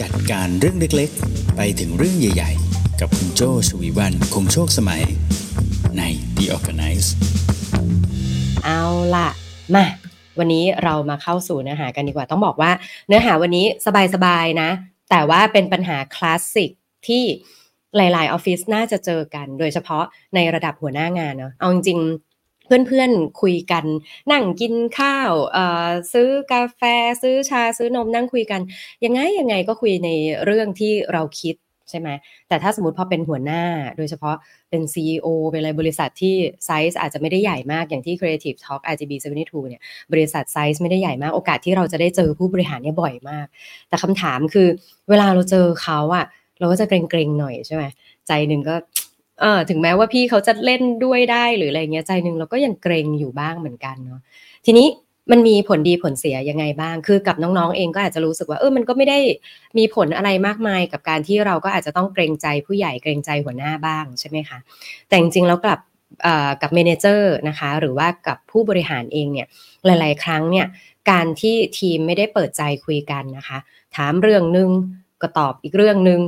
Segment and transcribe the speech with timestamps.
[0.00, 5.02] จัดการเรื่องเล็กๆ ไปถึงเรื่องใหญ่ๆ กับคุณโจชวีวันคงโชคสมัย
[5.98, 6.02] ใน
[6.36, 7.08] The Organize
[8.64, 8.82] เอา
[9.14, 9.28] ล่ะ
[9.74, 9.84] มา
[10.38, 12.70] วันนี้เรามาเข้าสู่เนื้อหากันดีกว่า ต้องบอกว่า
[13.08, 13.66] เนื้อหาวันนี้
[14.14, 14.70] สบายๆนะ
[15.10, 16.70] แต่ว่าเป็นปัญหาคลาสสิก
[17.06, 17.24] ที่
[17.96, 20.04] หลายๆออฟฟิศน่าจะเจอกัน โดยเฉพาะ
[20.34, 22.25] ในระดับหัวหน้างานเนาะเอาจริงๆ
[22.66, 23.84] เพื่อนๆคุยกัน
[24.32, 25.32] นั่งกินข้าว
[26.12, 26.82] ซื้อกาแฟ
[27.22, 28.60] ซื้อชาซื้อนมนั่งคุยกัน
[29.04, 30.10] ยังไงยังไงก็คุยใน
[30.44, 31.56] เรื่องที่เราคิด
[31.90, 32.08] ใช่ไหม
[32.48, 33.62] แต่ถ้าสมมติพอเป็นหัวหน้า
[33.96, 34.36] โดยเฉพาะ
[34.70, 36.34] เป็น CEO เป็นอะไรบริษัทที่
[36.66, 43.46] ไซส์อาจจะไม่ได้ใหญ่มากอย่างที่ Creative Talk RGB 72เนี่ยบริษัทไซส์ไม่ได้ใหญ่มาก โอกาสที่เราจะได้เจอผู้บริหารเนี่ยบ่อยมาก
[43.88, 44.68] แต่คำถามคือ
[45.10, 46.26] เวลาเราเจอเขาอะ
[46.58, 47.84] เราก็จะเกรงๆหน่อยใช่ไหม
[48.26, 48.74] ใจหนึ่งก็
[49.40, 54.20] เออถึงแม้ว่าพี่เขาจะเล่นด้วยได้หรืออะไรเงี้ยใจหนึ่งเราก็ยังเกรงอยู่บ้างเหมือนกันเนาะ
[54.66, 54.88] ทีนี้
[55.32, 59.18] มันมีผลดีผลเสียยังไงบ้าง คือกับน้องๆเองก็อาจจะรู้สึกว่าเออมันก็ไม่ได้
[59.78, 64.58] มีผลอะไรมากมายกับการที่เราก็อาจจะต้องเกรงใจผู้ใหญ่เกรงใจหัวหน้าบ้างใช่ไหมคะ
[65.08, 65.80] แต่จริงๆแล้วกลับ
[66.62, 69.46] กับเมนเจอร์นะคะหรือว่ากับผู้บริหารเองเนี่ย
[69.86, 70.66] หลาย ๆ ครั้งเนี่ย
[71.10, 73.58] การที่ทีมไม่ได้เปิดใจคุยกันนะคะ
[73.96, 74.70] ถามเรื่องนึง
[75.22, 76.20] ก็ตอบอีกเรื่องนึง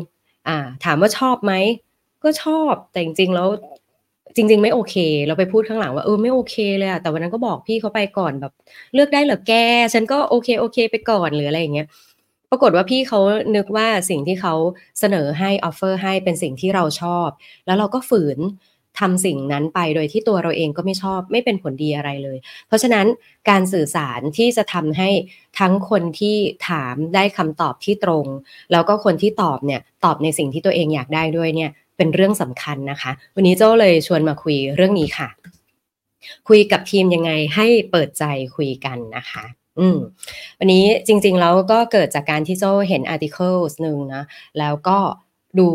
[0.49, 1.53] อ่าถามว่าชอบไหม
[2.23, 3.49] ก็ชอบแต่จริงๆแล้ว
[4.37, 8.53] จริง ๆ ไม่โอเค เราไปพูดข้างหลังว่าเออไม่โอเคเลยอะแต่วันนั้นก็บอกพี่เขาไปก่อนแบบ
[8.95, 9.53] เลือกได้เหรอแก
[9.93, 11.87] ฉันก็โอเคโอเค ไปก่อนหรืออะไรอย่างเงี้ย
[12.51, 13.21] ปรากฏว่าพี่เขา
[13.57, 14.55] นึกว่าสิ่งที่เขา
[15.01, 17.29] เสนอให้ offer ให้เป็นสิ่งที่เราชอบ
[17.67, 18.39] แล้วเราก็ฝืน
[18.99, 23.07] ทำสิ่งนั้นไปโดยที่ตัวเราเองก็ไม่ชอบไม่เป็นผลดีอะไรเลย เพราะฉะนั้น
[23.51, 25.11] การสื่อสารที่จะทำให้
[25.59, 26.37] ทั้งคนที่
[26.69, 28.27] ถามได้คำตอบที่ตรง
[28.73, 35.29] แล้วก็คนที่ตอบเนี่ยตอบในสิ่งที่ตัวเองอยากได้ด้วยเนี่ย เป็นเรื่องสำคัญนะคะ วันนี้โจ้เลยชวนมาคุยเรื่องนี้ค่ะ
[36.49, 38.25] คุยกับทีมยังไงให้เปิดใจ
[38.57, 39.45] คุยกันนะคะ
[39.79, 39.99] อืม
[40.59, 44.25] วันนี้จริงๆแล้วก็เกิดจากการที่โจ้เห็น article หนึ่งนะ
[44.59, 44.99] แล้วก็
[45.59, 45.69] ดู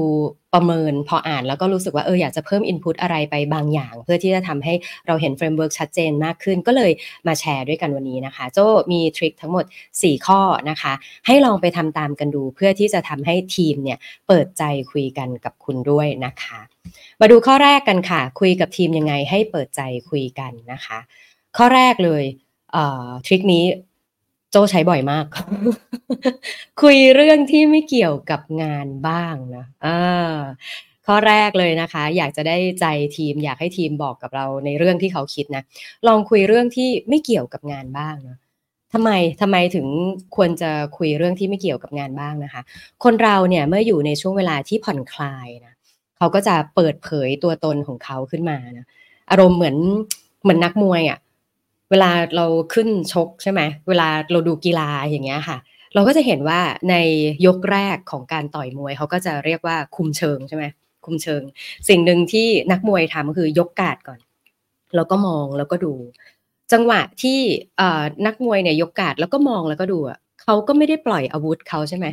[0.53, 4.73] ประเมินพออ่านแล้วก็รู้สึกว่าเอออยากจะเพิ่ม input อะไรไปบางอย่าง เพื่อที่จะทำให้
[5.07, 6.91] เราเห็น framework ชัดเจนมากขึ้น ก็เลย
[7.27, 8.59] มาแชร์ด้วยกันวันนี้นะคะ โจ้
[8.91, 9.65] มี trick ทั้งหมด
[9.95, 10.93] 4 ข้อนะคะ
[11.27, 13.97] ให้ลองไปทำตามกันดู เพื่อที่จะทำให้ทีมเนี่ย
[14.27, 16.59] เปิดใจคุยกันกับคุณด้วยนะคะ
[17.21, 20.99] มาดูข้อแรกกันค่ะ คุยกับทีมยังไงให้เปิดใจคุยกันนะคะ
[21.57, 22.23] ข้อแรกเลย
[23.25, 23.63] ทริคนี้
[24.53, 25.25] โจใช้บ่อยมาก
[26.81, 30.37] คุยเรื่องที่ไม่เกี่ยวกับงานบ้างนะอ่า
[31.05, 32.85] ข้อแรกเลยนะคะ อยากจะได้ใจ
[33.17, 35.63] ทีม อยากให้ทีมบอกกับเราในเรื่องที่เขาคิดนะ
[36.07, 38.37] ลองคุยเรื่องที่ไม่เกี่ยวกับงานบ้างนะ
[38.93, 39.09] ทำไม
[39.41, 39.87] ทำไมถึง
[40.35, 42.61] ควรจะคุยเรื่องที่ไม่เกี่ยวกับงานบ้างนะคะ
[43.03, 45.73] คนเราเนี่ยเมื่ออยู่ในช่วงเวลาที่ผ่อนคลายนะ
[46.17, 48.85] เขาก็จะเปิดเผยตัวตนของเขาขึ้นมานะ
[49.31, 49.75] อารมณ์เหมือน
[50.43, 51.19] เหมือนนักมวยอะ่ะ
[51.93, 55.57] เวลาเราขึ้นชกใช่ไหมเวลาเราดูกีฬาอย่างเงี้ยค่ะ
[55.95, 56.59] เราก็จะเห็นว่า
[56.89, 56.95] ใน
[57.45, 60.65] ยกแรกของการต่อยมวยเขาก็จะเรียกว่าคุมเชิงใช่ไหม
[61.05, 61.41] คุมเชิง
[61.89, 64.19] สิ่งหนึ่งที่นักมวยทำก็คือยกกาดก่อน
[64.95, 65.93] แล้วก็มองแล้วก็ดู
[66.73, 67.39] จังหวะที่
[68.25, 69.99] นักมวยเนี่ยยกการ์ดแล้วก็มองแล้วก็ดู
[70.43, 72.05] เขาก็ไม่ได้ปล่อยอาวุธเขาใช่ไหม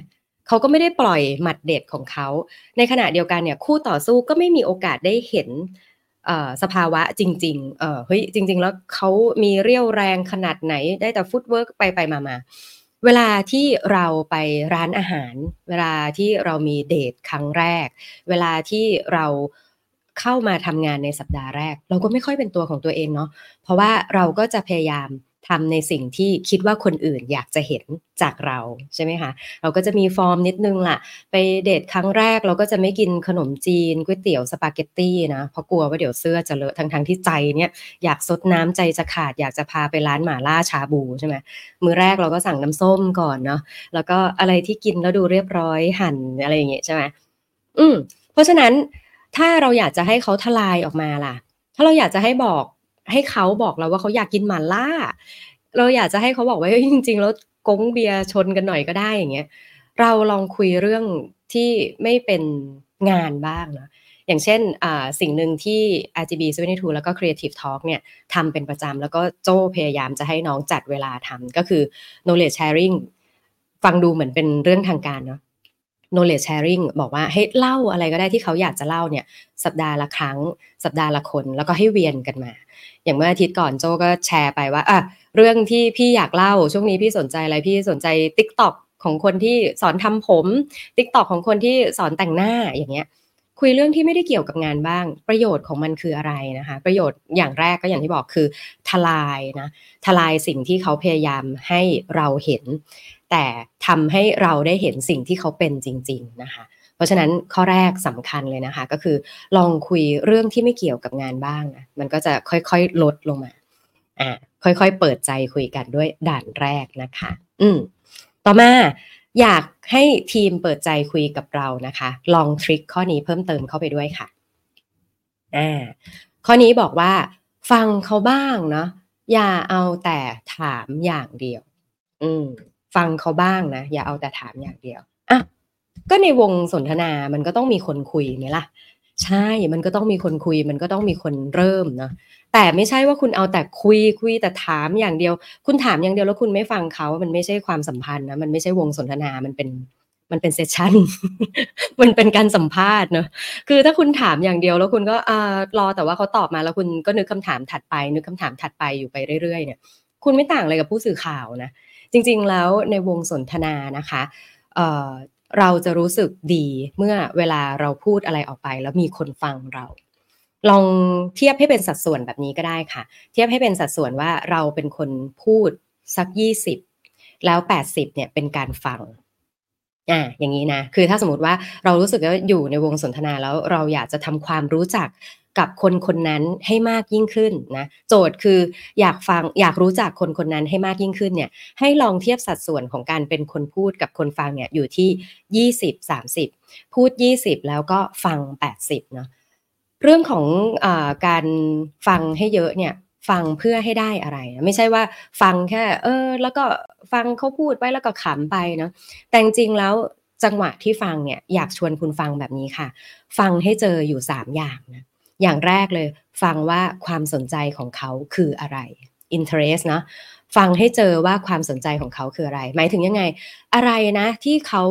[0.47, 2.29] เขาก็ไม่ได้ปล่อยหมัดเด็ดของเขา
[2.77, 5.49] ในขณะเดียวกันเนี่ยคู่ต่อสู้ก็ไม่มีโอกาสได้เห็น
[6.63, 9.11] สภาวะจริงๆเออเฮ้ยจริง ๆ แล้วเขา
[9.43, 12.37] มีเรี่ยวแรงขนาดไหนได้แต่ footwork ไปไปมามา
[13.05, 14.37] เวลาที่เราไป
[14.75, 15.35] ร้านอาหาร
[15.69, 17.87] เวลาที่เรามีเดทครั้งแรก
[18.29, 19.27] เวลาที่เรา
[20.21, 23.29] เข้ามาทำงานในสัปดาห์แรก เราก็ไม่ค่อยเป็นตัวของตัวเองเนาะ
[23.63, 25.09] เพราะว่าเราก็จะพยายาม
[25.51, 27.85] ทำในสิ่งที่คิดว่าคนอื่นอยากจะเห็น
[28.23, 28.59] จากเรา
[28.95, 29.31] ใช่ไหมคะ
[29.63, 30.97] เราก็จะมีฟอร์มนิดนึงล่ะ
[31.31, 37.71] ไปเดทครั้งแรกเราก็จะไม่กินขนมจีนก๋วยเตี๋ยวสปาเกตตี้นะเพราะกลัวว่าเดี๋ยวเสื้อจะเลอะทั้งทั้งที่ใจเนี่ย
[38.05, 41.35] อยากซดน้ำใจจะขาดอยากจะพาไปร้านหมาล่าชาบูใช่ไหม
[41.85, 43.61] มือแรกเราก็สั่งน้ำส้มก่อนเนาะ
[43.95, 47.03] แล้วก็อะไรที่กินแล้วดูเรียบร้อยหั่นอะไรอย่างเงี้ยใช่ไหม
[47.79, 47.95] อืม
[48.33, 48.73] เพราะฉะนั้น
[49.37, 51.35] ถ้าเราอยากจะให้เขาทลายออกมาล่ะ
[51.77, 52.65] ถ้าเราอยากจะให้บอก
[53.13, 54.89] ให้เขาบอกเราว่าเขาอยากกินหมาล่า
[55.77, 57.33] เราอยากจะให้เขาบอกว่าจริง ๆ แล้ว
[57.69, 59.47] กงเบียร์ชนกันหน่อยก็ได้อย่างเงี้ย
[60.01, 61.05] เราลองคุยเรื่อง
[61.53, 61.71] ที่
[62.03, 62.43] ไม่เป็น
[63.11, 63.89] งานบ้างนะ
[64.27, 64.61] อย่างเช่น
[65.21, 65.83] สิ่งหนึ่งที่
[66.23, 68.01] RGB 72แล้วก็ Creative Talk เนี่ย
[68.35, 71.83] ทำเป็นประจำแล้วก็โจ้พยายามจะให้น้องจัดเวลาทำก็คือ
[72.27, 72.95] knowledge sharing
[73.85, 75.41] ฟังดูเหมือนเป็นเรื่องทางการเนาะ
[76.15, 79.25] knowledge sharing บอกว่าให้เล่าอะไรก็ได้ที่เขาอยากจะเล่าเนี่ย
[79.65, 80.39] สัปดาห์ละครั้ง
[80.85, 82.53] สัปดาห์ละคน แล้วก็ให้เวียนกันมา
[83.05, 84.99] อย่างเมื่ออาทิตย์ก่อนโจก็แชร์ไปว่าอะ
[85.37, 88.07] เรื่องที่พี่อยากเล่าช่วงนี้พี่สนใจอะไรพี่สนใจ
[88.39, 88.75] TikTok
[89.05, 90.47] ของคนที่สอนทำผม
[90.97, 93.09] TikTok ของคนที่สอนแต่งหน้าอย่างเงี้ย
[93.61, 98.47] คุยเรื่องที่ไม่ได้เกี่ยวกับงานบ้าง ประโยชน์ของมันคืออะไรนะคะ ประโยชน์อย่างแรกก็อย่างที่บอกคือ
[98.89, 99.69] ทลายนะ
[100.07, 101.83] ทลายสิ่งที่เขาพยายามให้
[102.17, 102.65] เราเห็น
[103.31, 103.45] แต่
[103.87, 106.65] ทำให้เราได้เห็นสิ่งที่เขาเป็นจริง ๆ นะคะ
[106.97, 109.17] เพราะฉะนั้นข้อแรกสำคัญเลยนะคะ ก็คือ
[109.57, 113.53] ลองคุยเรื่องที่ไม่เกี่ยวกับงานบ้างนะมันก็จะค่อยๆลดลงมา
[114.21, 114.31] อ่า
[114.65, 117.31] ค่อยๆเปิดใจคุยกันด้วยด่านแรกนะคะ
[117.61, 117.79] อืม
[118.45, 118.71] ต่อมา
[119.41, 124.29] อยากให้ทีมเปิดใจคุยกับเรานะคะ ลองทริคข้อนี้เพิ่มเติมเข้าไปด้วยค่ะ
[125.57, 125.81] อ่า
[126.47, 127.13] ข้อนี้บอกว่า
[127.71, 128.89] ฟังเขาบ้างเนาะ
[129.33, 130.19] อย่าเอาแต่
[130.57, 131.63] ถามอย่างเดียว
[132.23, 132.47] อืม
[132.95, 135.01] ฟังเขาบ้างนะ อย่าเอาแต่ถามอย่างเดียว
[135.31, 135.41] อะ
[136.11, 138.65] ก็ในวงสนทนามันก็ต้องมีคนคุยไหมล่ะ
[139.25, 142.13] ใช่ มันก็ต้องมีคนคุย มันก็ต้องมีคนเริ่มเนาะ
[142.53, 145.33] แต่ไม่ใช่ว่าคุณเอาแต่คุยคุยแต่ถามอย่างเดียว
[145.67, 149.69] คุณถามอย่างเดียวแล้วคุณไม่ฟังเขา มันไม่ใช่ความสัมพันธ์นะมันไม่ใช่วงสนทนา มันเป็น
[150.31, 150.93] มันเป็นเซสชั่น
[152.01, 153.27] มันเป็นการสัมภาษณ์เนาะ
[153.69, 159.79] คือถ้าคุณถามอย่างเดียวแล้วคุณก็อ่ารอแต่ว่าเขาตอบมาแล้วคุณก็นึกคำถามถัดไป นึกคำถามถัดไปอยู่ไปเรื่อยๆเนี่ย
[160.25, 161.71] คุณไม่ต่างอะไรกับผู้สื่อข่าวนะ
[162.13, 164.23] จริงๆแล้วในวงสนทนานะคะ
[164.75, 165.11] เอ่อ
[165.59, 166.67] เราจะรู้สึกดี
[166.97, 169.87] เมื่อเวลาเราพูดอะไรออกไป แล้วมีคนฟังเรา
[170.71, 170.85] ลอง
[171.37, 173.03] เทียบให้เป็นสัดส่วนแบบนี้ก็ได้ค่ะ
[173.33, 175.11] เทียบให้เป็นสัดส่วนว่าเราเป็นคน
[175.43, 175.71] พูด
[176.17, 176.79] สักยี่สิบ
[177.45, 179.01] แล้วแปดสิบเนี่ยเป็นการฟัง
[180.11, 181.55] อ่าอย่างนี้นะ คือถ้าสมมติว่า
[181.85, 185.09] เรารู้สึกว่าอยู่ในวงสนทนาแล้วเราอยากจะทำความรู้จัก
[185.59, 188.59] กับคนคนนั้นให้มากยิ่งขึ้นนะโจทย์คือ
[189.01, 195.95] อยากฟังอยากรู้จักคนคนนั้นให้มากยิ่งขึ้นเนี่ยให้ลองเทียบสัดส่วนของการเป็นคนพูดกับคนฟังเนี่ยอยู่ที่ 20
[196.51, 197.11] 30 พูด
[197.41, 198.39] 20 แล้วก็ฟัง
[198.77, 199.29] 80เนาะ
[200.03, 200.45] เรื่องของ
[200.85, 200.87] อ
[201.27, 201.47] การ
[202.07, 202.93] ฟังให้เยอะเนี่ย
[203.29, 205.03] ฟังเพื่อให้ได้อะไร ไม่ใช่ว่า
[205.41, 206.65] ฟังแค่ เออ แล้วก็
[207.13, 208.91] ฟังเขาพูดไปแล้วก็ขำไปเนาะ
[209.31, 209.95] แต่จริงๆแล้ว
[210.45, 212.89] จังหวะที่ฟังเนี่ยอยากชวนคุณฟังแบบนี้ค่ะ
[213.39, 215.05] ฟังให้เจออยู่ 3 อย่างนะ
[215.43, 216.09] อย่างแรกเลย
[216.43, 218.79] ฟังว่าความสนใจของเขาคืออะไร
[219.37, 220.01] interest นะ
[220.57, 223.23] ฟังให้เจอว่าความสนใจของเขาคืออะไร หมายถึงยังไง
[223.75, 223.91] อะไร
[224.21, 224.83] นะที่เขา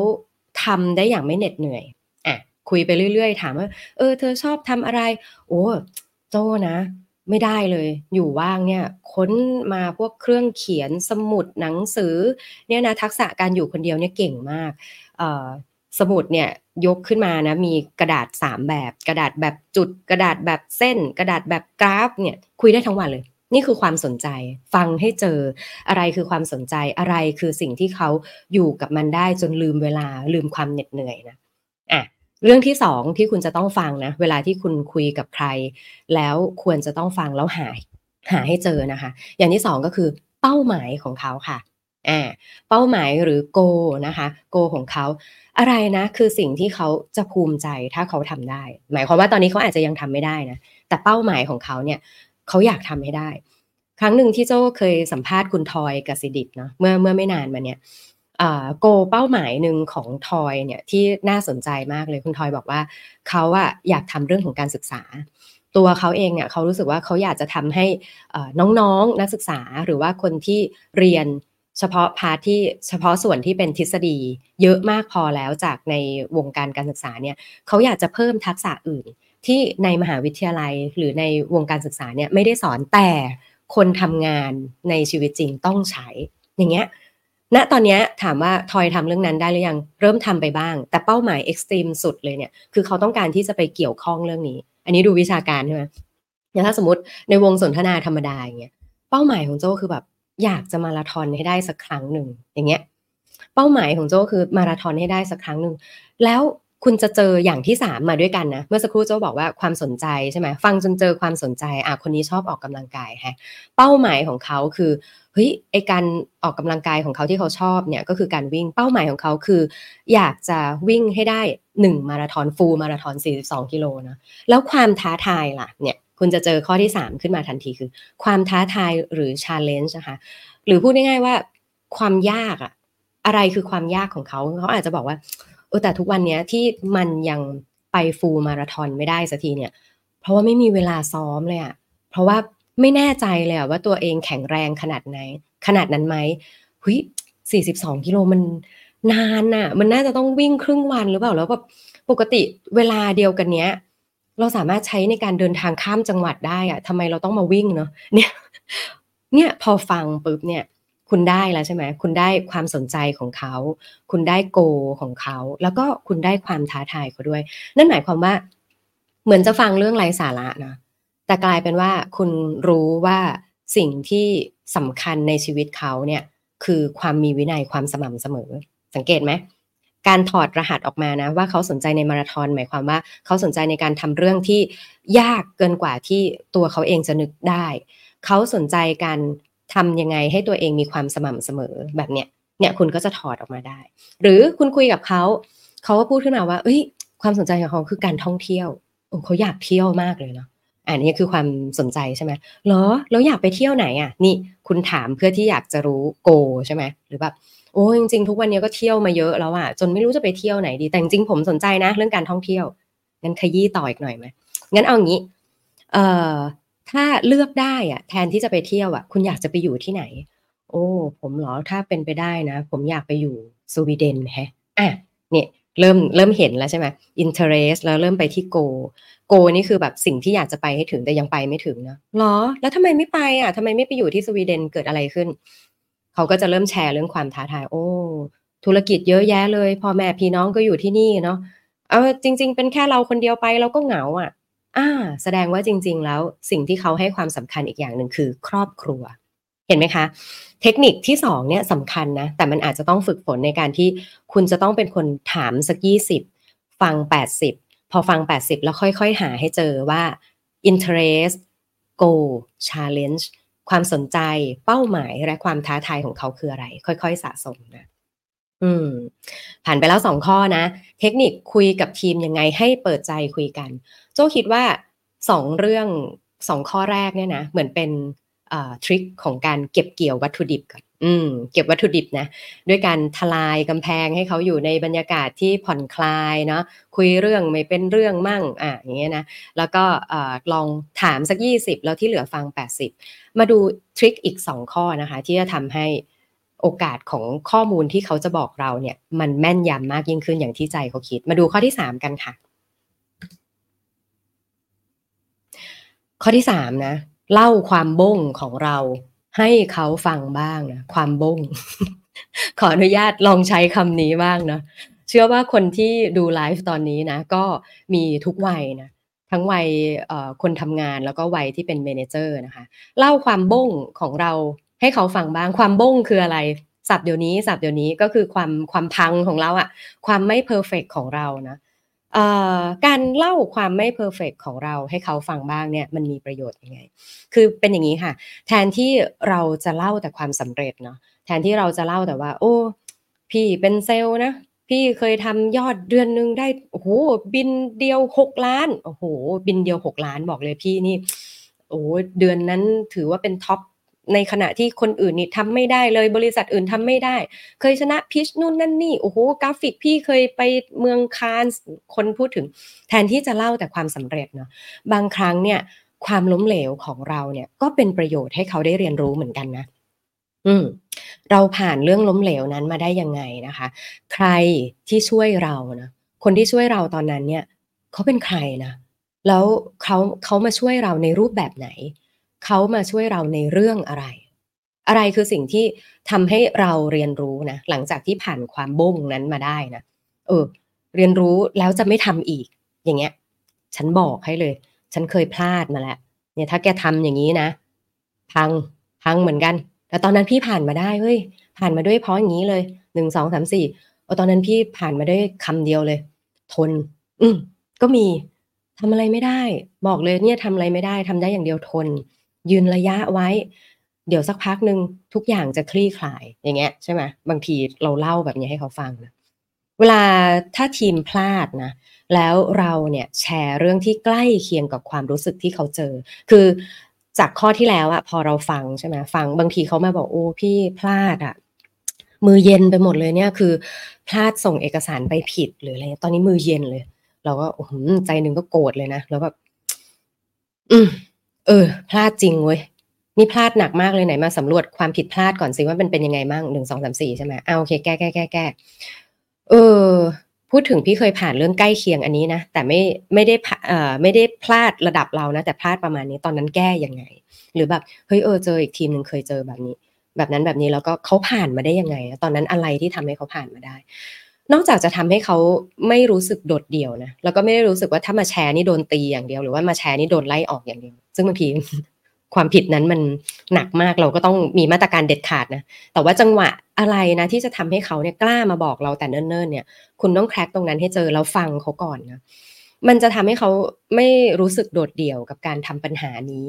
[0.63, 1.83] ทำได้อย่างไม่เหน็ดเหนื่อย
[2.27, 2.37] อะ
[2.69, 3.67] คุยไปเรื่อยๆ ถามว่า
[3.97, 5.01] เออ เธอชอบทำอะไร
[5.47, 5.63] โอ้
[6.29, 6.35] โจ
[6.69, 6.77] นะ
[7.29, 8.83] ไม่ได้เลย อยู่ว่างเนี่ย
[9.13, 9.31] ค้น
[9.73, 12.15] มาพวกเครื่องเขียนสมุดหนังสือ
[12.67, 14.71] เนี่ยนะทักษะการอยู่คนเดียวเนี่ยเก่งมาก
[15.99, 16.49] สมุดเนี่ย
[16.85, 23.23] ยกขึ้นมานะมีกระดาษ 3 แบบ กระดาษแบบจุด กระดาษแบบเส้น กระดาษแบบกราฟเนี่ยคุยได้ทั้งวันเลย
[23.53, 24.27] นี่คือความสนใจ
[24.73, 25.39] ฟังให้เจอ
[25.89, 28.09] อะไรคือความสนใจอะไรคือสิ่งที่เขา
[28.53, 31.37] อยู่กับมันได้จนลืมเวลาลืมความเหน็ดเหนื่อยนะ
[32.45, 35.45] เรื่องที่สองที่คุณจะต้องฟังนะเวลาที่คุณคุยกับใคร
[36.15, 37.67] แล้วควรจะต้องฟังแล้วหา
[38.31, 40.07] หาให้เจอนะคะ อย่างที่สองก็คือ
[40.41, 41.57] เป้าหมายของเขาค่ะ
[42.09, 42.21] อ่า
[42.69, 43.59] เป้าหมายหรือโก
[44.07, 45.05] นะคะโกของเขา
[45.59, 46.87] อะไรนะคือสิ่งที่เขา
[47.17, 48.63] จะภูมิใจถ้าเขาทำได้
[48.93, 50.57] หมายความว่าตอนนี้เขาอาจจะยังทำไม่ได้นะ
[50.89, 51.99] แต่เป้าหมายของเขาเนี่ย
[52.49, 53.29] เขาอยากทำให้ได้
[53.99, 57.77] ครั้งหนึ่งที่โจ้เคยสัมภาษณ์คุณทอยกสิดิตเนาะเมื่อเมื่อไม่นานมาเนี่ย
[58.79, 62.81] โกเป้าหมายหนึ่งของทอยเนี่ยที่น่าสนใจมากเลยคุณทอยบอกว่า
[63.29, 65.01] เขาอะอยากทำเรื่องของการศึกษา
[65.77, 67.85] ตัวเขาเองเนี่ยเขารู้สึกว่าเขาอยากจะทำให้
[68.79, 70.59] น้องๆนักศึกษาหรือว่าคนที่
[70.97, 71.27] เรียน
[71.79, 74.17] เฉพาะพาร์ทที่เฉพาะส่วนที่เป็นทฤษฎี
[74.61, 75.95] เยอะมากพอแล้วจากใน
[76.37, 77.35] วงการการศึกษาเนี่ย
[77.67, 79.05] เขาอยากจะเพิ่มทักษะอื่น
[79.45, 83.09] ที่ในมหาวิทยาลัยหรือในวงการศึกษาเนี่ยไม่ได้สอนแต่
[83.75, 84.51] คนทำงาน
[84.89, 86.07] ในชีวิตจริงต้องใช้
[86.57, 86.87] อย่างเงี้ย
[87.55, 95.83] ณตอนนี้ถามว่าทอยทำเรื่องนั้นได้หรือยังเริ่มทำไปบ้าง แต่เป้าหมายเอ็กซ์ตรีมสุดเลยเนี่ยคือเขาต้องการที่จะไปเกี่ยวข้องเรื่องนี้ อันนี้ดูวิชาการใช่ไหม
[96.53, 98.73] อย่างถ้าสมมติในวงสนทนาธรรมดาอย่างเงี้ย
[99.09, 100.03] เป้าหมายของโจคือแบบ
[100.43, 102.81] อยากจะมาราธอนให้ได้สักครั้งหนึ่งอย่างเงี้ย
[103.55, 105.75] เป้าหมายของโจคือมาราธอนให้ได้สักครั้งหนึ่ง
[106.23, 106.41] แล้ว
[106.85, 113.35] คุณจะเจออย่างที่สามมาด้วยกันนะ เมื่อสักครู่โจบอกว่าความสนใจใช่ไหมฟังจนเจอความสนใจอะคนนี้ชอบออกกำลังกายฮะ
[113.77, 114.91] เป้าหมายของเขาคือ
[115.33, 116.03] เฮ้ยไอการ
[116.43, 119.61] ออกกำลังกายของเขาที่เขาชอบเนี่ยก็คือการวิ่งเป้าหมายของเขาคือ
[120.13, 120.59] อยากจะ
[120.89, 121.41] วิ่งให้ได้
[121.81, 124.17] หนึ่งมาราธอนฟูลมาราธอน42กิโลนะ
[124.49, 127.89] แล้วความท้าทายล่ะเนี่ยคุณจะเจอข้อที่ 3 ขึ้นมาทันทีคือ
[128.23, 130.15] ความท้าทายหรือ challenge นะคะ
[130.65, 131.33] หรือพูดง่ายๆว่า
[131.97, 132.71] ความยากอะ
[133.25, 135.15] อะไรคือความยากของเขาเขาอาจจะบอกว่า
[135.69, 136.63] เออแต่ทุกวันนี้ที่
[136.95, 137.41] มันยัง
[137.91, 139.71] ไปฟูลมาราทอนไม่ได้สักทีเนี่ย
[140.21, 141.73] เพราะว่าไม่มีเวลาซ้อมเลยอะ
[142.11, 142.37] เพราะว่า
[142.81, 145.19] ไม่แน่ใจเลยอะว่าตัวเองแข็งแรงขนาดไหน
[145.67, 146.15] ขนาดนั้นไหม
[146.81, 146.99] เฮ้ย
[147.51, 148.41] สี่สิบสองกิโลมัน
[149.11, 151.63] นานอะมันน่าจะต้องวิ่งครึ่งวันหรือเปล่าแล้วแบบ
[152.09, 152.41] ปกติ
[152.75, 153.71] เวลาเดียวกันเนี้ย
[154.39, 158.31] เราสามารถใช้ในการเดินทางข้ามจังหวัดได้อะทำไมเราต้องมาวิ่งเนาะเนี่ย
[159.35, 160.63] เนี่ยพอฟังปุ๊บเนี่ย
[161.09, 163.55] คุณได้แล้วใช่ไหมคุณได้ความสนใจของเขา
[164.11, 164.59] คุณได้โก
[165.01, 167.41] ของเขา แล้วก็คุณได้ความท้าทายเขาด้วย
[167.77, 168.33] นั่นหมายความว่า
[169.25, 170.73] เหมือนจะฟังเรื่องไร้สาระนะ
[171.27, 172.29] แต่กลายเป็นว่าคุณ
[172.67, 173.19] รู้ว่า
[173.75, 174.27] สิ่งที่
[174.75, 176.23] สำคัญในชีวิตเขาเนี่ย
[176.63, 178.49] คือความมีวินัยความสม่ำเสมอ
[178.95, 179.31] สังเกตไหม
[180.07, 184.61] การถอดรหัสออกมานะว่าเขาสนใจในมาราธอนหมายความว่า เขาสนใจในการทำเรื่องที่
[185.19, 186.21] ยากเกินกว่าที่
[186.55, 187.67] ตัวเขาเองจะนึกได้
[188.25, 188.75] เขาสนใจ
[189.05, 189.19] การ
[189.73, 192.27] ทำยังไงให้ตัวเองมีความสม่ำเสมอแบบเนี้ย
[192.59, 193.79] เนี่ยคุณก็จะถอดออกมาได้
[194.21, 195.23] หรือคุณคุยกับเขา
[195.85, 196.79] เขาก็พูดขึ้นมาว่า เอ้ย
[197.21, 198.67] ความสนใจของเขาคือการท่องเที่ยว
[199.09, 200.47] โอ้เขาอยากเที่ยวมากเลยเนาะ
[200.87, 201.47] อันนี้คือความ
[201.79, 202.31] สนใจใช่ไหม
[202.65, 204.33] เหรอแล้วอยากไปเที่ยวไหนอะ นี่
[204.67, 206.29] คุณถามเพื่อที่อยากจะรู้โก
[206.67, 207.33] ใช่ไหมหรือแบบ
[207.73, 212.65] โอ้จริงๆทุกวันนี้ก็เที่ยวมาเยอะแล้วอะจนไม่รู้จะไปเที่ยวไหนดี แต่จริงผมสนใจนะ เรื่องการท่องเที่ยว
[213.23, 214.25] งั้นขยี้ต่ออีกหน่อยไหม
[214.73, 215.19] งั้นเอางี้
[215.93, 216.35] เอ่อ
[216.91, 220.03] ถ้าเลือกได้อะแทนที่จะไปเที่ยวอะคุณอยากจะไปอยู่ที่ไหน
[220.69, 220.85] โอ้
[221.21, 223.35] ผมเหรอถ้าเป็นไปได้นะ ผมอยากไปอยู่
[223.73, 224.89] สวีเดนแฮะอะ
[225.31, 225.47] เนี่ย
[225.79, 226.85] เริ่มเริ่มเห็นแล้วใช่ไหม
[227.23, 228.65] interest แล้วเริ่มไปที่ go
[229.31, 235.27] go นี่คือแบบสิ่งที่อยากจะไปให้ถึงแต่ยังไปไม่ถึงนะหรอ แล้วทำไมไม่ไปอะทำไมไม่ไปอยู่ที่สวีเดนเกิดอะไรขึ้น
[236.13, 237.85] เขาก็จะเริ่มแชร์เรื่องความท้าทาย โอ้
[238.65, 241.37] ธุรกิจเยอะแยะเลยพ่อแม่พี่น้องก็อยู่ที่นี่เนาะ
[241.91, 244.29] เออจริง ๆ เป็นแค่เราคนเดียวไปเราก็เหงาอะ
[244.79, 244.89] อ่า
[245.23, 246.21] แสดงว่าจริง ๆ แล้ว
[246.51, 249.03] สิ่งที่เขาให้ความสำคัญอีกอย่างหนึ่งคือ ครอบครัว
[249.67, 250.05] เห็นไหมคะ
[250.61, 253.89] เทคนิคที่สองเนี่ยสำคัญนะ แต่มันอาจจะต้องฝึกฝนในการที่
[254.33, 256.21] คุณจะต้องเป็นคนถามสักยี่สิบ
[256.81, 257.53] ฟังแปดสิบ
[257.91, 260.03] พอฟัง80แล้วค่อย ๆ หาให้เจอว่า
[260.69, 261.37] interest
[262.01, 262.29] goal
[262.67, 263.23] challenge
[263.69, 264.17] ความสนใจ
[264.65, 267.85] เป้าหมาย และความท้าทายของเขาคืออะไร ค่อย ๆ สะสมนะ
[268.63, 268.87] อืม
[269.65, 270.63] ผ่านไปแล้วสองข้อนะ
[270.99, 273.69] เทคนิคคุยกับทีมยังไงให้เปิดใจคุยกัน
[274.13, 274.63] โจคิดว่า
[275.29, 275.87] สองเรื่อง
[276.49, 277.91] สองข้อแรกเนี่ยนะเหมือนเป็น
[278.83, 282.25] ทริคของการเก็บเกี่ยววัตถุดิบก่อนอืม เก็บวัตถุดิบนะ
[282.69, 286.63] ด้วยการทลายกำแพงให้เขาอยู่ในบรรยากาศที่ผ่อนคลายเนาะ
[286.95, 289.23] คุยเรื่องไม่เป็นเรื่องมั่งอะอย่างเงี้ยนะ
[289.57, 289.83] แล้วก็
[290.53, 290.67] ลอง
[291.01, 292.91] ถามสัก 20 แล้วที่เหลือฟัง 80
[293.39, 293.57] มาดู
[293.97, 295.85] ทริคอีก 2 ข้อนะคะ ที่จะทำให้
[296.61, 302.33] โอกาสของข้อมูลที่เขาจะบอกเราเนี่ย มันแม่นยำมากยิ่งขึ้นอย่างที่ใจเขาคิด มาดูข้อที่ 3 กันค่ะ
[306.23, 306.95] ข้อที่3นะ
[307.33, 308.77] เล่าความบ้งของเรา
[309.37, 311.39] ให้เขาฟังบ้างนะความบง
[312.59, 314.59] ขออนุญาตลองใช้คำนี้บ้างนะ
[315.07, 317.43] เชื่อว่าคนที่ดูไลฟ์ตอนนี้นะ ก็
[317.93, 318.89] มีทุกวัยนะ
[319.31, 319.67] ทั้งวัย
[320.41, 322.63] คนทำงานแล้วก็วัยที่เป็น manager นะคะ
[322.99, 324.33] เล่าความบ้งของเรา
[324.81, 326.37] ให้เขาฟังบ้างความบ้งคืออะไร
[326.89, 329.67] ศัพท์เดี๋ยวนี้ศัพท์เดี๋ยวนี้ก็คือความความพังของเราอะ
[330.05, 331.57] ความไม่ perfect ของเรานะ
[332.85, 336.79] การเล่าความไม่ perfect ของเราให้เขาฟังบ้างเนี่ยมันมีประโยชน์ยังไง
[337.33, 338.11] คือเป็นอย่างนี้ค่ะ
[338.47, 338.91] แทนที่
[339.29, 342.53] เราจะเล่าแต่ความสำเร็จเนาะแทนที่เราจะเล่าแต่ว่า โอ้
[343.31, 344.33] พี่เป็นเซลล์นะ
[344.69, 346.89] พี่เคยทำยอดเดือนหนึ่งได้โอ้โห
[347.33, 349.03] บิลเดียวหกล้านโอ้โห
[349.47, 350.95] บิลเดียวหกล้านบอกเลยพี่นี่
[351.69, 351.81] โอ้
[352.19, 352.61] เดือนนั้น
[352.93, 353.59] ถือว่าเป็น top
[354.13, 357.17] ในขณะที่คนอื่นนี่ทำไม่ได้เลยบริษัทอื่นทำไม่ได้
[357.61, 360.41] เคยชนะ pitch นู่นนั่นนี่โอ้โหกราฟิกพี่เคยไป
[360.79, 361.45] เมืองคานส์
[361.95, 362.45] คนพูดถึง
[362.89, 364.49] แทนที่จะเล่าแต่ความสำเร็จเนาะ
[364.93, 365.59] บางครั้งเนี่ย
[366.05, 369.65] ความล้มเหลวของเราเนี่ยก็เป็นประโยชน์ให้เขาได้เรียนรู้เหมือนกันนะ
[370.47, 370.63] อืม
[371.31, 373.67] เราผ่านเรื่องล้มเหลวนั้นมาได้ยังไงนะคะ
[374.13, 374.27] ใคร
[374.87, 375.89] ที่ช่วยเรานะ
[376.23, 377.43] คนที่ช่วยเราตอนนั้นเนี่ย
[377.93, 378.71] เขาเป็นใครนะ
[379.27, 379.43] แล้ว
[379.83, 381.67] เขาเขามาช่วยเราในรูปแบบไหน
[382.45, 384.05] เขามาช่วยเราในเรื่องอะไร
[384.87, 385.65] อะไรคือสิ่งที่
[386.09, 389.83] ทำให้เราเรียนรู้นะ หลังจากที่ผ่านความบ้งนั้นมาได้นะ
[390.27, 390.43] เออ
[390.95, 392.45] เรียนรู้แล้วจะไม่ทำอีก
[392.85, 393.13] อย่างเงี้ย
[393.75, 394.53] ฉันบอกให้เลย
[394.93, 395.97] ฉันเคยพลาดมาแล้ว
[396.35, 397.47] เนี่ยถ้าแกทำอย่างนี้นะ
[398.33, 398.49] พัง
[399.03, 399.55] พังเหมือนกัน
[399.89, 401.17] แต่ตอนนั้นพี่ผ่านมาได้ เฮ้ย
[401.57, 402.61] ผ่านมาด้วยเพราะอย่างนี้เลย
[402.93, 403.63] หนึ่งสองสามสี่
[404.03, 405.99] เอาตอนนั้นพี่ผ่านมาด้วยคำเดียวเลย
[406.53, 406.71] ทน
[407.21, 407.35] อืม
[407.81, 408.05] ก็มี
[408.79, 409.41] ทำอะไรไม่ได้
[409.87, 411.87] บอกเลยเนี่ยทำอะไรไม่ได้ทำได้อย่างเดียวทน
[412.51, 413.29] ยืนระยะไว้
[414.09, 414.79] เดี๋ยวสักพักหนึ่ง
[415.13, 419.11] ทุกอย่างจะคลี่คลายอย่างเงี้ยใช่ไหมบางทีเราเล่าแบบนี้ให้เขาฟังนะ
[419.79, 420.01] เวลา
[420.55, 421.71] ถ้าทีมพลาดนะ
[422.13, 425.93] แล้วเราเนี่ยแชร์เรื่องที่ใกล้เคียงกับความรู้สึกที่เขาเจอ
[426.29, 426.45] คือ
[427.19, 431.35] จากข้อที่แล้วอะพอเราฟังใช่ไหมฟังบางทีเขามาบอกโอ้พี่พลาดอะ
[432.25, 433.53] มือเย็นไปหมดเลยเนี่ยคือ
[434.07, 436.83] พลาดส่งเอกสารไปผิดหรืออะไรตอนนี้มือเย็นเลย
[437.25, 437.45] เราก็
[438.05, 439.35] ใจหนึ่งก็โกรธเลยนะแล้วแบบ
[440.71, 440.87] อืม
[441.49, 442.59] เออ พลาดจริงเว้ย
[443.17, 448.45] นี่พลาดหนักมากเลยไหนมาสำรวจความผิดพลาดก่อนสิว่ามันเป็นยังไงบ้างหนึ่งสองสามสี่ใช่ไหมเอาโอเคแก้แก้แก้แก้
[449.49, 449.91] เออ
[450.51, 452.81] พูดถึงพี่เคยผ่านเรื่องใกล้เคียงอันนี้นะแต่ไม่
[453.13, 453.35] ไม่ได้
[453.67, 457.03] เอ่อไม่ได้พลาดระดับเรานะแต่พลาดประมาณนี้ตอนนั้นแก้ยังไง
[457.55, 459.75] หรือแบบเฮ้ยเออเจออีกทีมหนึ่งเคยเจอแบบนี้
[460.17, 463.75] แบบนั้นแบบนี้แล้วก็เขาผ่านมาได้ยังไง ตอนนั้นอะไรที่ทำให้เขาผ่านมาได้
[464.53, 465.37] นอกจากจะทำให้เขา
[465.87, 471.47] ไม่รู้สึกโดดเดี่ยวนะแล้วก็ไม่ได้รู้สึกว่าถ้ามาแชร์นี่โดนตีอย่างเดียว หรือว่ามาแชร์นี่โดนไล่ออกอย่างเดียว ซึ่งบางที
[472.35, 473.01] ความผิดนั้นมัน
[473.53, 475.63] หนักมากเราก็ต้องมีมาตรการเด็ดขาดนะ
[475.93, 479.65] แต่ว่าจังหวะอะไรนะที่จะทำให้เขาเนี่ยกล้ามาบอกเราแต่เนิ่นๆเนี่ย
[480.01, 482.19] คุณต้องแคร็กตรงนั้นให้เจอแล้วฟังเขาก่อนนะ
[482.87, 483.49] มันจะทำให้เขา
[483.95, 484.07] ไม่
[484.39, 486.47] รู้สึกโดดเดี่ยวกับการทำปัญหานี้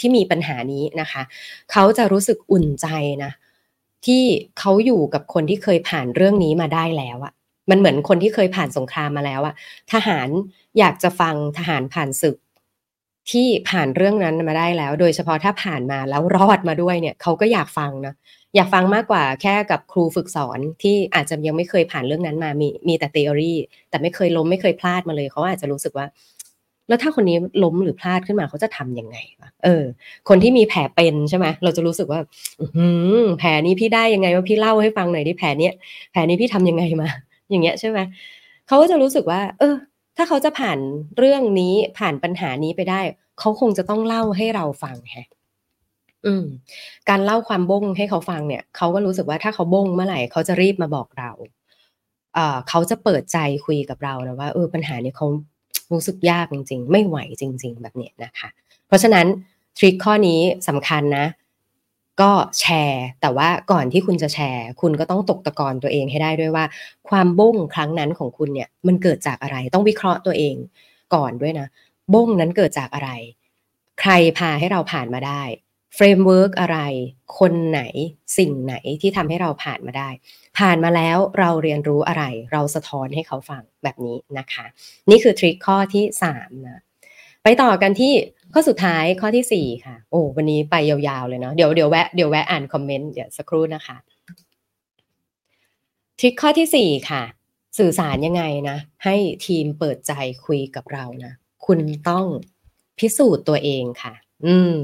[0.00, 1.22] ที่มีปัญหานี้นะคะ
[1.72, 2.86] เขาจะรู้สึกอุ่นใจ
[3.24, 3.32] นะ
[4.06, 4.24] ที่
[4.58, 7.32] เขาอยู่กับคนที่เคยผ่านเรื่องนี้มาได้แล้วอะ
[7.70, 9.54] มันเหมือนคนที่เคยผ่านสงครามมาแล้วอะ
[9.92, 10.28] ทหาร
[10.78, 12.36] อยากจะฟังทหารผ่านศึก
[13.30, 18.14] ที่ผ่านเรื่องนั้นมาได้แล้ว โดยเฉพาะถ้าผ่านมาแล้วรอดมาด้วยเนี่ยเขาก็อยากฟังนะ
[18.54, 23.52] อยากฟังมากกว่าแค่กับครูฝึกสอนที่อาจจะยังไม่เคยผ่านเรื่องนั้นมามีมีแต่ทฤษฎี
[23.90, 26.06] แต่ไม่เคยล้มไม่เคยพลาดมาเลยเขาอาจจะรู้สึกว่า
[26.88, 29.84] แล้วถ้าคนนี้ล้มหรือพลาดขึ้นมาเขาจะทํำยังไงวะเออ
[30.28, 32.20] คนที่มีแผลเป็นใช่ไหมเราจะรู้สึกว่า
[32.76, 32.86] อื
[33.38, 35.74] แผลนี้พี่ได้ยังไงว่าพี่เล่าให้ฟังหน่อยดิแผลเนี้ย
[36.12, 37.08] แผลนี้พี่ทำยังไงมา
[37.50, 37.98] อย่างเงี้ยใช่ไหม
[38.66, 39.74] เขาก็จะรู้สึกว่า เออ
[40.16, 40.78] ถ้าเขาจะผ่าน
[41.18, 43.00] เรื่องนี้ผ่านปัญหานี้ไปได้
[43.38, 45.28] เขาคงจะต้องเล่าให้เราฟังฮะ
[46.26, 46.44] อืม
[47.08, 51.30] การเล่าความบ้งให้เขาฟังเนี่ยเขาก็รู้สึกว่าถ้าเขาบ้งเมื่อไหร่เขาจะรีบมาบอกเรา
[52.68, 55.26] เขาจะเปิดใจคุยกับเรานะว่าเออปัญหานี้เขา
[55.92, 58.48] รู้สึกยากจริง ๆ ไม่ไหวจริง ๆ แบบเนี้ยนะคะ
[58.86, 59.26] เพราะฉะนั้น
[59.78, 61.26] ทริคข้อนี้สำคัญนะ
[62.20, 66.64] ก็แชร์ แต่ว่าก่อนที่คุณจะแชร์ คุณก็ต้องตกตะกอนตัวเองให้ได้ด้วยว่า
[67.08, 70.54] ความบ้งครั้งนั้นของคุณเนี่ยมันเกิดจากอะไรต้องวิเคราะห์ตัวเอง
[71.14, 71.66] ก่อนด้วยนะ
[72.14, 73.10] บ้งนั้นเกิดจากอะไร
[74.00, 75.42] ใครพาให้เราผ่านมาได้
[75.96, 76.78] framework อะไร
[77.38, 77.82] คนไหน
[78.38, 80.08] สิ่งไหนที่ทำให้เราผ่านมาได้
[80.58, 84.64] ผ่านมาแล้วเราเรียนรู้อะไร เราสะท้อนให้เขาฟังแบบนี้นะคะ
[85.10, 86.04] นี่คือ trick ข้อที่
[86.38, 86.82] 3นะ
[87.42, 88.12] ไปต่อกันที่
[88.52, 93.96] ข้อสุดท้ายข้อที่ 4 ค่ะ โอ้วันนี้ไปยาวๆเลยเนาะเดี๋ยวเดี๋ยวแวะเดี๋ยวแวะอ่านคอมเมนต์เดี๋ยวสักครู่นะคะ
[96.18, 97.22] trick ข้อที่ 4 ค่ะ
[97.78, 100.12] สื่อสารยังไงนะ ให้ทีมเปิดใจ
[100.46, 101.32] คุยกับเรานะ
[101.66, 102.26] คุณต้อง
[102.98, 104.74] พิสูจน์ตัวเองค่ะ อืม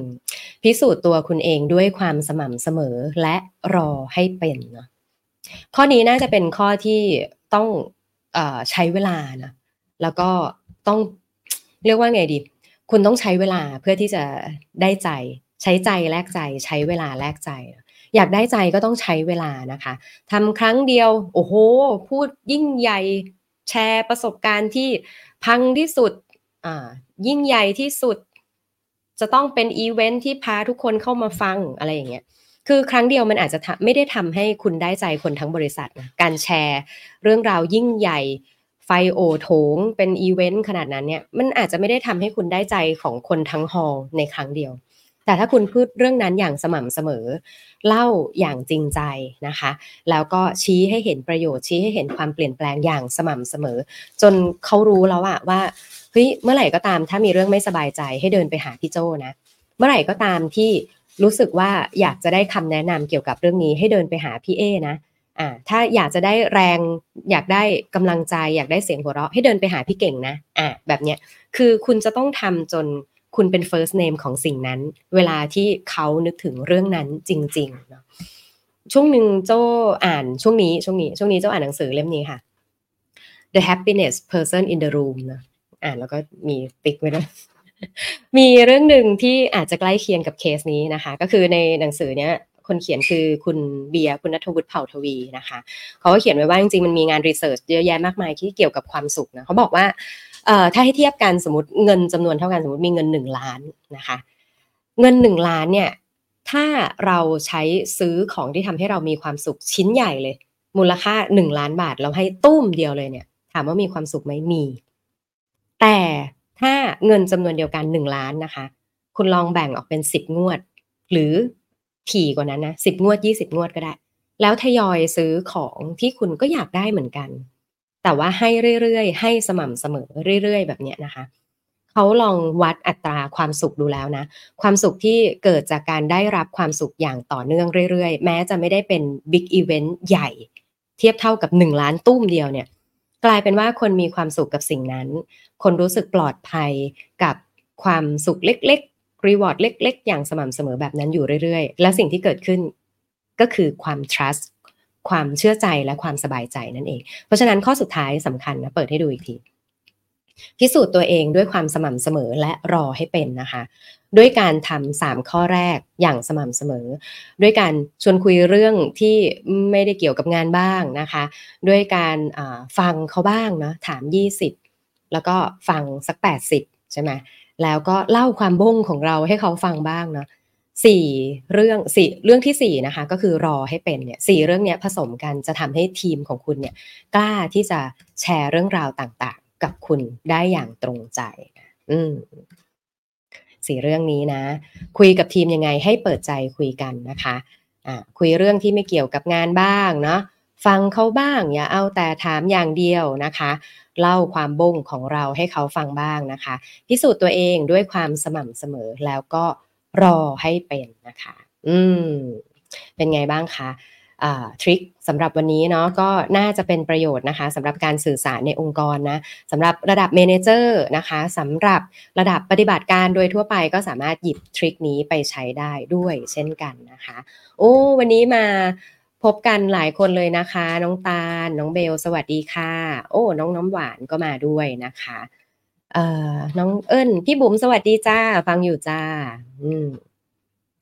[0.62, 3.37] พิสูจน์ตัวคุณเองด้วยความสม่ำเสมอและ
[3.75, 4.87] รอให้เป็นเนาะ
[5.75, 7.00] ข้อนี้น่าจะเป็นข้อที่
[7.54, 7.68] ต้อง
[8.37, 8.38] อ
[8.71, 9.52] ใช้เวลานะ
[10.02, 10.30] แล้วก็
[10.88, 10.99] ต้อง
[11.84, 12.38] เรียกว่าไงดี
[12.91, 14.23] คุณต้องใช้เวลาเพื่อที่จะ
[14.82, 15.08] ได้ใจ
[15.62, 17.50] ใช้ใจแลกใจ ใช้เวลาแลกใจ
[18.15, 19.95] อยากได้ใจก็ต้องใช้เวลานะคะ
[20.30, 21.54] ทำครั้งเดียว โอ้โห
[22.08, 23.00] พูดยิ่งใหญ่
[23.69, 24.88] แชร์ประสบการณ์ที่
[25.45, 26.12] พังที่สุด
[26.67, 26.86] อ่า
[27.26, 28.17] ยิ่งใหญ่ที่สุด
[29.20, 32.25] จะต้องเป็นอีเวนท์ที่พาทุกคนเข้ามาฟังอะไรอย่างเงี้ย
[32.68, 36.80] คือครั้งเดียวมันอาจจะไม่ได้ทำให้คุณได้ใจคนทั้งบริษัทนะการแชร์
[37.22, 38.20] เรื่องราวยิ่งใหญ่
[38.86, 44.72] ใหญ่โอ่โถงเป็นอีเวนต์ขนาดนั้นเนี่ยมันอาจจะไม่ได้ทำให้คุณได้ใจของคนทั้ง hall ในครั้งเดียว
[45.25, 47.25] แต่ถ้าคุณพูดเรื่องนั้นอย่างสม่ำเสมอ
[47.87, 48.06] เล่า
[48.41, 49.00] อย่างจริงใจ
[49.47, 49.71] นะคะ
[50.11, 53.78] แล้วก็ชี้ให้เห็นประโยชน์ชี้ให้เห็นความเปลี่ยนแปลงอย่างสม่ำเสมอ
[54.23, 55.61] จนเขารู้แล้วอะว่า
[56.13, 59.32] เฮ้ยเมื่อไหร่ก็ตามถ้ามีเรื่องไม่สบายใจให้เดินไปหาพี่โจนะ
[59.76, 60.71] เมื่อไหร่ก็ตามที่
[61.23, 64.97] รู้สึกว่าอยากจะได้คำแนะนำเกี่ยวกับเรื่องนี้ให้เดินไปหาพี่เอนะ
[65.39, 66.78] อ่าถ้าอยากจะได้แรง
[67.30, 67.63] อยากได้
[67.95, 71.19] กำลังใจ อยากได้เสียงหัวเราะให้เดินไปหาพี่เก่งนะอ่าแบบเนี้ย
[71.56, 72.87] คือคุณจะต้องทำจน
[73.36, 74.80] คุณเป็น first name ของสิ่งนั้น
[75.14, 78.04] เวลาที่เขานึกถึงเรื่องนั้นจริงๆเนาะ
[78.92, 79.52] ช่วงหนึ่งโจ
[80.04, 82.38] อ่านช่วงนี้ช่วงนี้ ช่วงนี้โจอ่านหนังสือเล่มนี้ค่ะ
[83.54, 85.40] The Happiness Person in the Room นะ
[85.84, 86.18] อ่านแล้วก็
[86.49, 87.26] มีติ๊กไว้ด้วย
[88.38, 92.32] มีเรื่องหนึ่งที่อาจจะใกล้เคียงกับเคสนี้นะคะ ก็คือในหนังสือเนี้ย
[92.66, 93.58] คนเขียนคือคุณ
[93.90, 95.58] เบียร์คุณนัทวุฒิเผ่าทวีนะคะ
[96.00, 99.84] เขาก็เขียนไว้ว่าจริงๆมันมีงานรีเสิร์ชเยอะแยะมากมายที่เกี่ยวกับความสุขนะเขาบอกว่า
[100.75, 103.61] ถ้าให้เทียบกันสมมติเงินจำนวนเท่ากันสมมติมีเงินหนึ่งล้าน
[103.97, 104.17] นะคะ
[105.00, 105.91] เงินหนึ่งล้านเนี่ย
[106.50, 106.65] ถ้า
[107.07, 107.63] เราใช้
[107.99, 110.37] ซื้อของที่ทำให้เรามีความสุขชิ้นใหญ่เลย
[110.78, 114.65] มูลค่าหนึ่งล้านบาทเราให้ตุ้มเดียวเลยเนี่ย ถามว่ามีความสุขไหมมี
[115.81, 115.97] แต่
[116.61, 116.73] ถ้า
[117.07, 118.65] เงินจำนวนเดียวกันหนึ่งล้านนะคะ
[119.17, 120.59] คุณลองแบ่งออกเป็นสิบงวด
[121.13, 121.33] หรือ
[122.11, 123.93] ถี่กว่านั้นนะสิบงวดยี่สิบงวดก็ได้
[124.41, 127.28] แล้วทยอยซื้อของที่คุณก็อยากได้เหมือนกัน
[128.02, 128.50] แต่ว่าให้
[128.82, 130.08] เรื่อยๆ ให้สม่ำเสมอ
[130.43, 131.25] เรื่อย ๆ แบบนี้นะคะ
[131.93, 134.25] เขาลองวัดอัตราความสุขดูแล้วนะ
[134.62, 140.28] ความสุขที่เกิดจากการได้รับความสุขอย่างต่อเนื่องเรื่อยๆ แม้จะไม่ได้เป็น big event ใหญ่
[140.99, 142.67] เทียบเท่ากับ 1 ล้านตุ้มเดียวเนี่ย
[143.25, 145.08] กลายเป็นว่าคนมีความสุขกับสิ่งนั้น
[145.62, 146.73] คนรู้สึกปลอดภัย
[147.23, 147.36] กับ
[147.82, 152.60] ความสุขเล็กๆ reward เล็ก ๆ อย่างสม่ำเสมอแบบนั้นอยู่เรื่อยๆ และสิ่งที่เกิดขึ้น
[153.41, 154.43] ก็คือความ trust
[155.08, 159.36] ความเชื่อใจและความสบายใจนั่นเอง เพราะฉะนั้นข้อสุดท้ายสำคัญนะเปิดให้ดูอีกที
[160.58, 163.62] พิสูจน์ตัวเองด้วยความสม่ำเสมอและรอให้เป็นนะคะ
[164.19, 166.86] ด้วยการทำสามข้อแรกอย่างสม่ำเสมอ
[167.43, 169.17] ด้วยการชวนคุยเรื่องที่
[169.71, 171.25] ไม่ได้เกี่ยวกับงานบ้างนะคะ
[171.69, 172.19] ด้วยการ
[172.78, 174.02] ฟังเขาบ้างนะถาม
[174.58, 175.36] 20 แล้วก็
[175.69, 176.17] ฟังสัก
[176.54, 177.10] 80 ใช่ไหม
[177.62, 180.26] แล้วก็เล่าความบงของเราให้เขาฟังบ้างเนาะ
[180.85, 181.04] สี่
[181.52, 186.75] เรื่องสี่เรื่องที่สี่นะคะ ก็คือรอให้เป็นเนี่ยสี่เรื่องเนี้ยผสมกันจะทำให้ทีมของคุณเนี่ย
[187.15, 187.80] กล้าที่จะ
[188.21, 191.21] แชร์เรื่องราวต่างๆ กับคุณได้อย่างตรงใจ
[191.91, 192.13] อืม
[193.67, 194.43] สี่เรื่องนี้นะ
[194.99, 197.37] คุยกับทีมยังไงให้เปิดใจคุยกันนะคะ
[197.87, 200.21] อ่าคุยเรื่องที่ไม่เกี่ยวกับงานบ้างเนาะ
[200.67, 203.50] ฟังเขาบ้าง อย่าเอาแต่ถามอย่างเดียวนะคะ
[204.00, 206.54] เล่าความบงของเราให้เขาฟังบ้างนะคะ
[206.89, 209.45] พิสูจน์ตัวเองด้วยความสม่ำเสมอแล้วก็
[210.02, 211.35] รอให้เป็นนะคะ
[211.69, 212.09] อืม
[212.97, 213.71] เป็นไงบ้างคะ
[214.62, 219.19] trick สำหรับวันนี้เนาะก็น่าจะเป็นประโยชน์นะคะสำหรับการสื่อสารในองค์กรนะ
[219.52, 221.81] สำหรับระดับ manager นะคะสำหรับ
[222.19, 227.17] ระดับปฏิบัติการโดยทั่วไปก็สามารถหยิบ trick นี้ไปใช้ได้ด้วยเช่นกันนะคะ
[227.59, 228.45] โอ้วันนี้มา
[229.25, 232.73] พบกันหลายคนเลยนะคะ น้องตาลน้องเบล สวัสดีค่ะ
[233.11, 235.19] โอ้ น้องน้ำหวานก็มาด้วยนะคะ
[236.59, 239.00] น้องเอิญพี่บุ๋มสวัสดีจ้า ฟังอยู่จ้า
[239.63, 239.89] อืม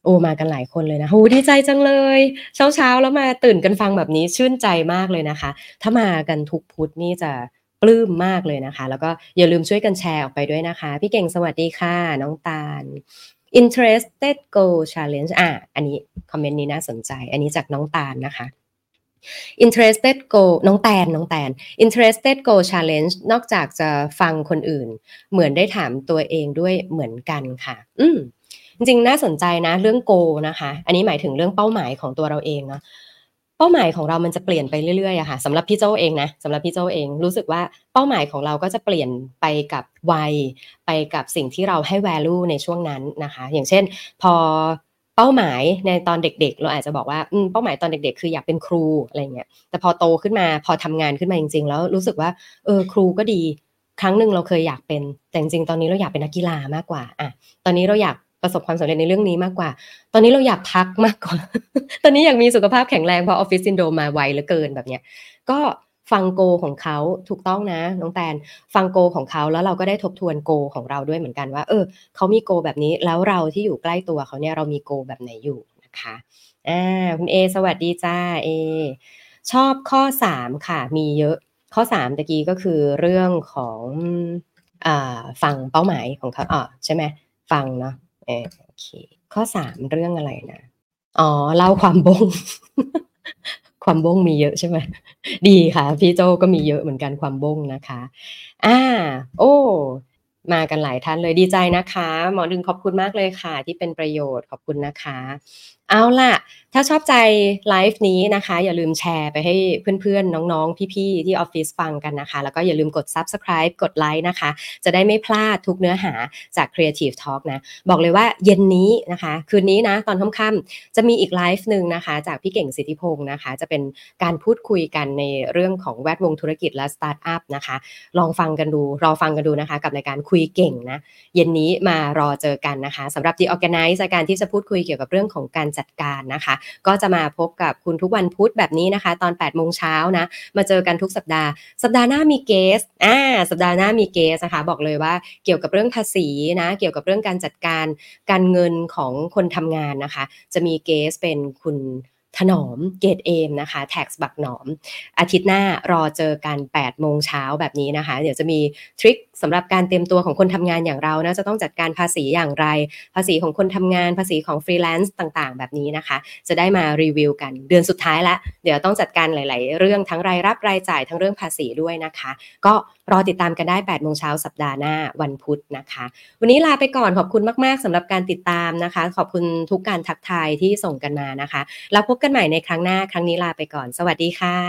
[0.04, 2.20] โอ้มากันหลายคนเลยนะโหดีใจจังเลย
[2.54, 5.50] เช้าเช้าแล้วมาตื่นกันฟังแบบนี้ชื่นใจมากเลยนะคะ
[5.82, 7.32] ถ้ามากันทุกพุธนี่จะ
[7.82, 12.84] ปลื้มมากเลยนะคะ แล้วก็อย่าลืมช่วยกันแชร์ออกไปด้วยนะคะ พี่เก่งสวัสดีค่ะ น้องตาล
[13.60, 15.98] interested go challenge อะอันนี้
[16.30, 18.46] คอมเมนต์นี้น่าสนใจ อันนี้จากน้องตาลนะคะ
[19.64, 21.50] interested go น้องแตนน้องแตน
[21.84, 23.88] interested go challenge นอกจากจะ
[24.20, 24.88] ฟังคนอื่น
[25.32, 28.18] เหมือนได้ถามตัวเองด้วยเหมือนกันค่ะ อืม
[28.76, 30.12] จริงๆน่าสนใจนะเรื่องโก
[30.48, 32.82] นะคะ อันนี้หมายถึงเรื่องเป้าหมายของตัวเราเองเนาะ
[33.58, 40.32] เป้าหมายของเรามันจะเปลี่ยนไปเรื่อยๆอะค่ะสำหรับพี่โจเองนะสำหรับพี่โจเองรู้สึกว่าเป้าหมายของเราก็จะเปลี่ยนไปกับวัย
[40.86, 43.84] ไปกับสิ่งที่เราให้ value ในช่วงนั้นนะคะ อย่างเช่น
[44.22, 44.34] พอ
[45.22, 47.18] เป้าหมายในตอนเด็ก ๆ เราอาจจะบอกว่า
[47.52, 52.30] เป้าหมายตอนเด็ก ๆ คืออยากเป็นครูอะไรเงี้ยแต่พอโตขึ้นมาพอทำงานขึ้นมาจริง ๆ แล้วรู้สึกว่า
[52.66, 53.40] เออครูก็ดี
[54.00, 57.28] ครั้งหนึ่งเราเคยอยากเป็นแต่จริงๆตอนนี้เราอยากเป็นนักกีฬามากกว่าอะ
[57.64, 59.70] ตอนนี้เราอยากประสบความสำเร็จในเรื่องนี้มากกว่า
[60.12, 61.38] ตอนนี้เราอยากพักมากกว่า
[62.04, 65.02] ตอนนี้อยากมีสุขภาพแข็งแรงเพราะออฟฟิศซินโดมมาไวเหลือเกินแบบเนี้ย
[65.50, 65.58] ก็
[66.10, 68.34] ฟังโกของเขาถูกต้องนะน้องแตน
[68.74, 71.84] ฟังโกของเขาแล้วเราก็ได้ทบทวนโกของเราด้วยเหมือนกันว่า เออ
[72.16, 76.14] เขามีโกแบบนี้แล้วเราที่อยู่ใกล้ตัวเขาเนี่ยเรามีโกแบบไหนอยู่นะคะ
[76.68, 78.48] อ่าคุณเอสวัสดีจ้าเอ
[79.50, 81.36] ชอบข้อสามค่ะ มีเยอะ
[81.74, 83.82] ข้อสามตะกี้ก็คือเรื่องของ
[84.86, 87.02] อ่าฟังเป้าหมายของเขาอ่าใช่ไหม
[87.52, 87.94] ฟังเนาะ
[88.66, 88.86] โอเค
[89.34, 90.60] ข้อสามเรื่องอะไรนะ
[91.20, 92.26] อ๋อเล่าความบง
[93.84, 94.78] ความบงมีเยอะใช่ไหม
[95.48, 98.00] ดีค่ะ พี่โจก็มีเยอะเหมือนกันความบงนะคะ
[98.64, 98.78] อ่า
[99.38, 99.54] โอ้
[100.52, 105.18] มากันหลายท่านเลยดีใจนะคะ หมอดึงขอบคุณมากเลยค่ะ ที่เป็นประโยชน์ขอบคุณนะคะ
[105.90, 106.32] เอาล่ะ
[106.74, 107.14] ถ้าชอบใจ
[107.68, 109.54] ไลฟ์นี้นะคะ อย่าลืมแชร์ไปให้
[110.00, 114.50] เพื่อนๆ น้องๆ พี่ๆ ที่ออฟฟิศฟังกันนะคะ แล้วก็อย่าลืมกด Subscribe กดไลค์นะคะ
[114.84, 116.12] จะได้ไม่พลาดทุกเนื้อหา
[116.56, 123.82] จาก Creative Talk นะ บอกเลยว่าเย็นนี้นะคะ คืนนี้นะ ตอนค่ำๆจะมีอีกไลฟ์หนึ่งนะคะ จากพี่เก่งสิทธิพงศ์นะคะ จะเป็น
[124.22, 127.76] การพูดคุยกันในเรื่องของแวดวงธุรกิจและสตาร์ทอัพนะคะ
[128.18, 130.98] ลองฟังกันดู รอฟังกันดูนะคะ กับรายการคุยเก่งนะ
[131.34, 136.54] เย็นนี้มารอเจอกันนะคะสำหรับ The ORGANICE การที่จะพูดคุยเกี่ยวกับเรื่องของการจัดการนะคะ
[136.86, 140.24] ก็จะมาพบกับคุณทุกวันพุธแบบนี้นะคะ ตอน8โมงเช้านะ
[140.56, 141.50] มาเจอกันทุกสัปดาห์
[141.82, 143.18] สัปดาห์หน้ามี guest อ่า
[143.50, 145.14] สัปดาห์หน้ามี guest นะคะบอกเลยว่า
[145.44, 146.26] เกี่ยวกับเรื่องภาษี
[146.60, 147.86] นะ เกี่ยวกับเรื่องการจัดการ
[148.30, 151.76] การเงินของคนทำงานนะคะ จะมี guest เป็นคุณ
[152.38, 154.66] ถนอมเกตุเอมนะคะ TaxBugnoms
[155.18, 158.60] อาทิตย์หน้ารอเจอกัน8โมงเช้าแบบนี้นะคะ เดี๋ยวจะมี
[159.00, 162.66] trick สำหรับการเตรียมตัวของคนทำงานอย่างเรานะจะต้องจัดการภาษีอย่างไร
[163.14, 166.16] ภาษีของคนทำงานภาษีของฟรีแลนซ์ต่างๆ แบบนี้นะคะ
[166.48, 172.30] จะได้มารีวิวกันเดือนสุดท้ายละเดี๋ยวต้องจัดการหลาย ๆ เรื่องทั้งรายรับรายจ่ายทั้งเรื่องภาษีด้วยนะคะ
[172.66, 172.74] ก็
[173.12, 176.04] รอติดตามกันได้8โมงเช้าสัปดาห์หน้าวันพุธนะคะ
[176.40, 181.60] วันนี้ลาไปก่อนขอบคุณมาก ๆสำหรับการติดตามนะคะ ขอบคุณทุกการทักทายที่ส่งกันมานะคะ
[181.92, 184.60] แล้วพบกันใหม่ในครั้งหน้าครั้งนี้ลาไปก่อน สวัสดีค่ะ